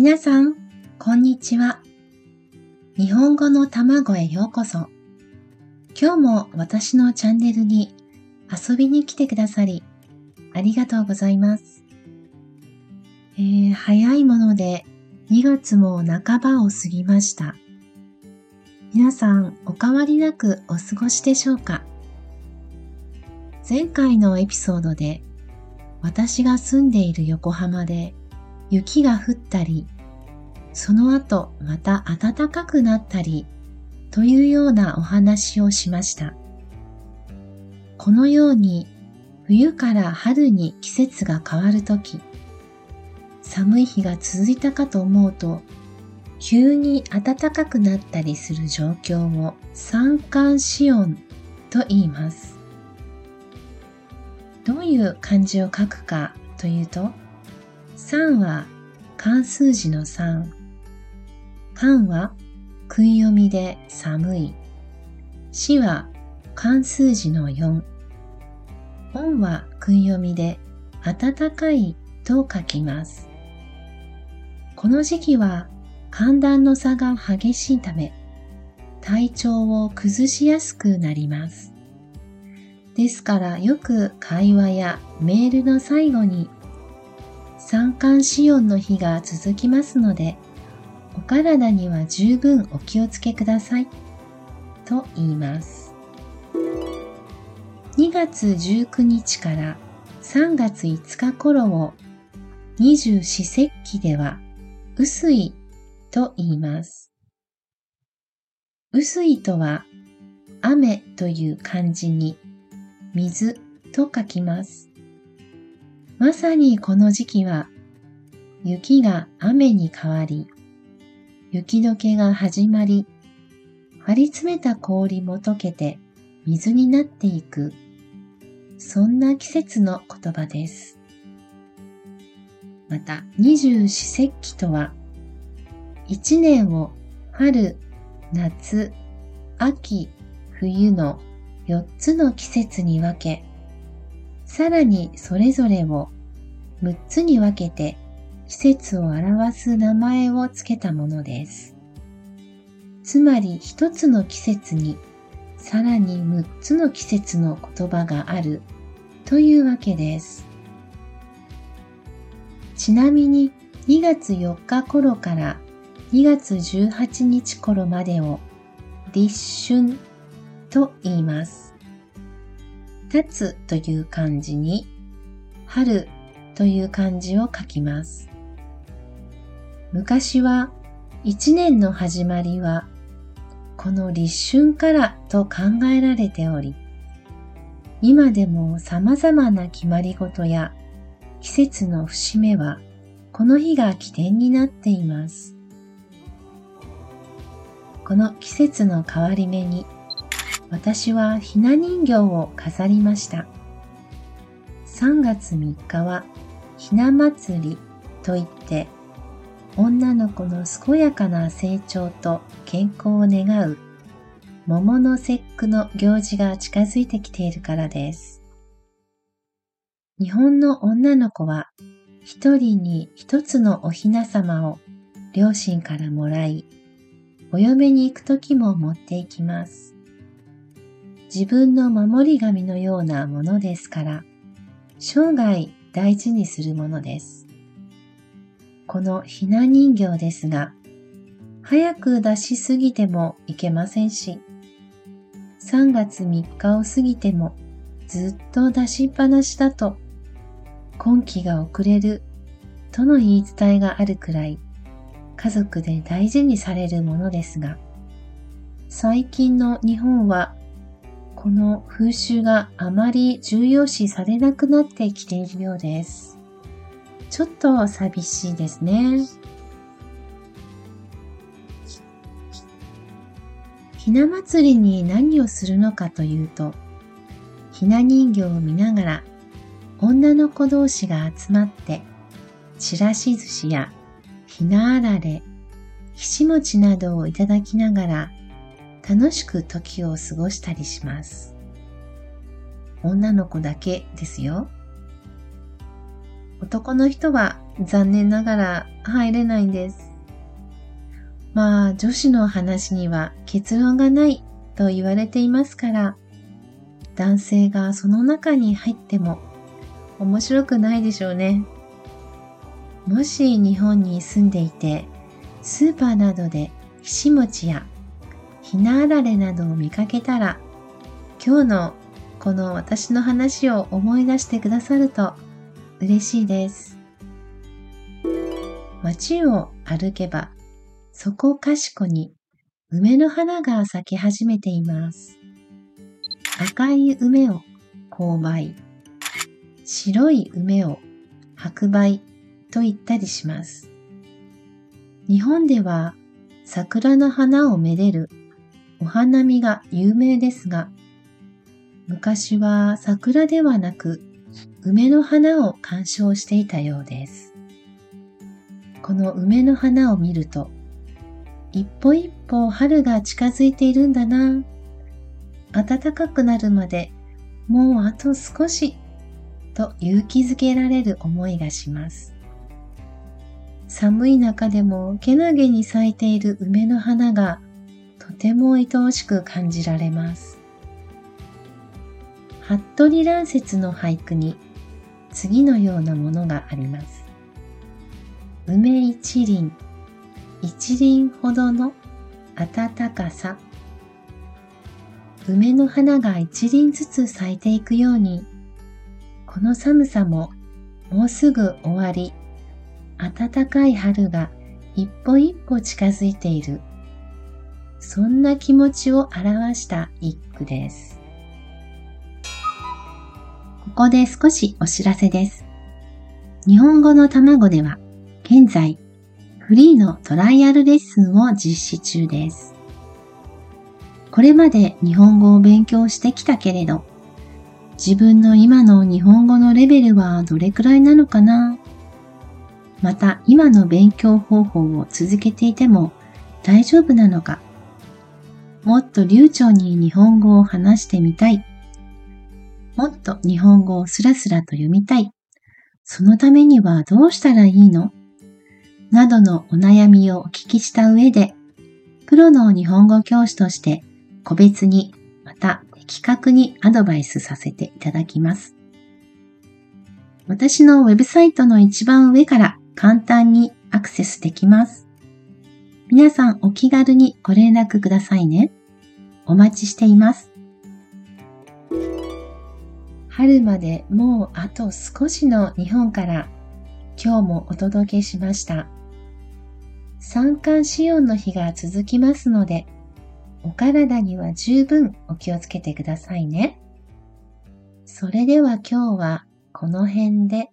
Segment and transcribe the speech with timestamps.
[0.00, 0.54] 皆さん、
[1.00, 1.82] こんにちは。
[2.96, 4.86] 日本語の卵へようこそ。
[6.00, 7.92] 今日も私のチャンネルに
[8.48, 9.82] 遊びに来てくださり、
[10.54, 11.82] ありがとうございます。
[13.36, 14.86] えー、早いもので
[15.32, 17.56] 2月も半ばを過ぎました。
[18.94, 21.82] 皆さん、お変わりなくお過ごしでしょうか？
[23.68, 25.24] 前回のエピソードで
[26.02, 28.14] 私が住んでいる横浜で
[28.70, 29.86] 雪が降ったり、
[30.78, 33.46] その後また暖かくなったり
[34.12, 36.34] というようなお話をしました。
[37.96, 38.86] このように
[39.42, 42.20] 冬から春に季節が変わるとき、
[43.42, 45.62] 寒い日が続いたかと思うと、
[46.38, 51.18] 急に暖かくなったりする状況を三寒四温
[51.70, 52.56] と言います。
[54.64, 57.10] どういう漢字を書くかというと、
[57.96, 58.66] 3は
[59.16, 60.57] 漢数字の3、
[61.80, 62.32] 漢は
[62.88, 64.54] 食い読みで寒い、
[65.52, 66.08] 死は
[66.56, 67.84] 漢数字の4、
[69.14, 70.58] 音は食い読みで
[71.04, 73.28] 暖かいと書きます。
[74.74, 75.68] この時期は
[76.10, 78.12] 寒暖の差が激しいため、
[79.00, 81.72] 体調を崩しやすくなります。
[82.96, 86.50] ですからよく会話やメールの最後に
[87.56, 90.36] 三寒四温の日が続きますので
[91.18, 93.88] お体には十分お気をつけください。
[94.84, 95.92] と言います。
[97.96, 99.76] 2月19日から
[100.22, 101.92] 3月5日頃を
[102.78, 104.38] 二十四節気では
[104.96, 105.52] 雨水
[106.12, 107.10] と言います。
[108.92, 109.84] 雨水とは
[110.62, 112.38] 雨という漢字に
[113.12, 113.54] 水
[113.92, 114.88] と書きます。
[116.18, 117.68] まさにこの時期は
[118.62, 120.46] 雪が雨に変わり、
[121.50, 123.06] 雪解けが始まり、
[124.00, 125.98] 張り詰めた氷も溶けて
[126.44, 127.72] 水になっていく、
[128.76, 130.98] そんな季節の言葉です。
[132.90, 134.92] また、二十四節気とは、
[136.06, 136.92] 一年を
[137.32, 137.76] 春、
[138.34, 138.92] 夏、
[139.56, 140.10] 秋、
[140.50, 141.18] 冬の
[141.66, 143.42] 4つの季節に分け、
[144.44, 146.10] さらにそれぞれを
[146.82, 147.96] 6つに分けて
[148.48, 151.76] 季節を表す名前を付けたものです。
[153.04, 154.96] つまり一つの季節に
[155.58, 158.62] さらに6つの季節の言葉がある
[159.26, 160.46] というわけです。
[162.74, 163.52] ちなみに
[163.86, 165.60] 2月4日頃から
[166.12, 168.40] 2月18日頃までを
[169.12, 169.98] 立春
[170.70, 171.74] と言います。
[173.12, 174.86] 立つという漢字に
[175.66, 176.08] 春
[176.54, 178.28] という漢字を書きます。
[179.92, 180.70] 昔は
[181.24, 182.86] 一年の始まりは
[183.78, 186.74] この立春からと考えられており、
[188.02, 190.74] 今でも様々な決まり事や
[191.40, 192.80] 季節の節目は
[193.32, 195.56] この日が起点になっています。
[198.04, 199.86] この季節の変わり目に
[200.70, 203.46] 私はひな人形を飾りました。
[204.86, 206.24] 3月3日は
[206.76, 207.78] ひな祭り
[208.22, 208.86] といって
[209.80, 213.78] 女の子の健やかな成長と健康を願う
[214.66, 218.42] 桃の節句の行事が近づいてきているからです。
[220.18, 221.70] 日本の女の子は
[222.24, 224.80] 一人に一つのお雛様を
[225.32, 226.64] 両親からもらい、
[227.52, 229.94] お嫁に行く時も持っていきます。
[231.32, 234.24] 自分の守り神のようなものですから、
[234.98, 237.47] 生涯大事にするものです。
[238.88, 240.72] このひな人形ですが、
[241.60, 244.40] 早く出しすぎてもいけませんし、
[245.60, 247.54] 3月3日を過ぎても
[248.06, 249.98] ずっと出しっぱなしだと、
[250.96, 252.22] 今季が遅れる
[252.90, 254.58] との言い伝えがあるくらい、
[255.36, 257.76] 家族で大事にされるものですが、
[258.88, 260.56] 最近の日本は
[261.36, 266.37] この風習があまり重要視されなくなってきているようです。
[267.30, 269.26] ちょっと寂しいですね。
[273.96, 276.72] ひな祭りに何をするのかというと、
[277.72, 279.24] ひな人形を見ながら
[280.00, 282.02] 女の子同士が集まって、
[282.78, 283.92] ちらし寿司や
[284.46, 285.42] ひなあられ、
[286.14, 288.30] ひし餅などをいただきながら
[289.08, 291.54] 楽しく時を過ごしたりします。
[293.02, 294.68] 女の子だけですよ。
[296.60, 300.10] 男の人は残念ながら入れないんです。
[301.54, 304.44] まあ女子の話には結論がない
[304.76, 306.16] と言われていますから、
[307.16, 309.40] 男性がその中に入っても
[310.18, 311.64] 面白くないでしょうね。
[313.06, 315.06] もし日本に住んでいて、
[315.62, 316.70] スーパーなどで
[317.02, 317.86] ひし餅や
[318.62, 320.58] ひなあられなどを見かけたら、
[321.44, 321.94] 今日の
[322.38, 325.34] この私の話を思い出してくださると
[326.00, 326.96] 嬉しいです。
[329.02, 330.50] 街を歩けば、
[331.10, 332.32] そこかしこに
[332.90, 335.38] 梅の花が咲き始めています。
[336.60, 337.62] 赤い梅を
[338.10, 338.76] 勾配、
[339.84, 341.00] 白い梅を
[341.56, 342.20] 白梅
[342.70, 343.90] と言ったりします。
[345.26, 346.14] 日本では
[346.64, 348.30] 桜の花をめでる
[349.00, 350.90] お花見が有名ですが、
[352.06, 354.22] 昔は桜ではなく
[354.90, 357.52] 梅の花を鑑賞していたようです。
[359.02, 360.70] この梅の花を見ると、
[361.72, 364.64] 一歩一歩春が近づいているんだな。
[365.72, 367.12] 暖かくなるまで
[367.66, 368.96] もうあと少し
[369.74, 372.34] と勇気づけられる思いがします。
[373.88, 377.60] 寒い中でもけなげに咲いている梅の花が
[378.18, 380.58] とても愛おしく感じられます。
[382.62, 384.56] 服部乱説の俳句に
[385.30, 387.24] 次のようなものがあります。
[388.66, 389.72] 梅一輪、
[390.62, 391.92] 一輪ほどの
[392.54, 393.56] 暖かさ。
[395.48, 398.44] 梅の花が一輪ずつ咲いていくように、
[399.46, 400.52] この寒さも
[401.10, 402.32] もうすぐ終わり、
[403.16, 404.50] 暖かい春が
[404.94, 406.80] 一歩一歩近づいている。
[408.00, 411.17] そんな気持ちを表した一句です。
[413.98, 415.64] ここで少しお知らせです。
[416.68, 417.98] 日本語の卵では、
[418.44, 418.96] 現在、
[419.58, 422.76] フリーのトライアルレッスンを実施中です。
[424.30, 427.02] これまで日本語を勉強してきたけれど、
[427.94, 431.76] 自分の今の日本語のレベルはどれくらいなのかな？
[433.02, 436.12] また今の勉強方法を続けていても
[436.62, 437.58] 大丈夫なのか？
[438.84, 441.64] もっと流暢に日本語を話してみたい。
[442.98, 445.30] もっと日本語をスラスラと読みたい。
[446.02, 448.10] そのためにはどうしたらいいの？
[449.12, 451.54] などのお悩みをお聞きした上で、
[452.26, 454.02] プロの日本語教師として
[454.42, 455.14] 個別に
[455.44, 458.74] また的確にアドバイスさせていただきます。
[460.48, 465.06] 私のウェブサイトの一番上から簡単にアクセスできます。
[466.08, 468.72] 皆さんお気軽にご連絡くださいね。
[469.46, 470.50] お待ちしています。
[473.38, 476.48] 春までもうあと少しの日本から
[477.16, 478.88] 今日もお届けしました。
[480.18, 482.88] 三寒四温の日が続きますので、
[483.62, 486.80] お体には十分お気をつけてくださいね。
[488.06, 490.70] それでは今日はこの辺で。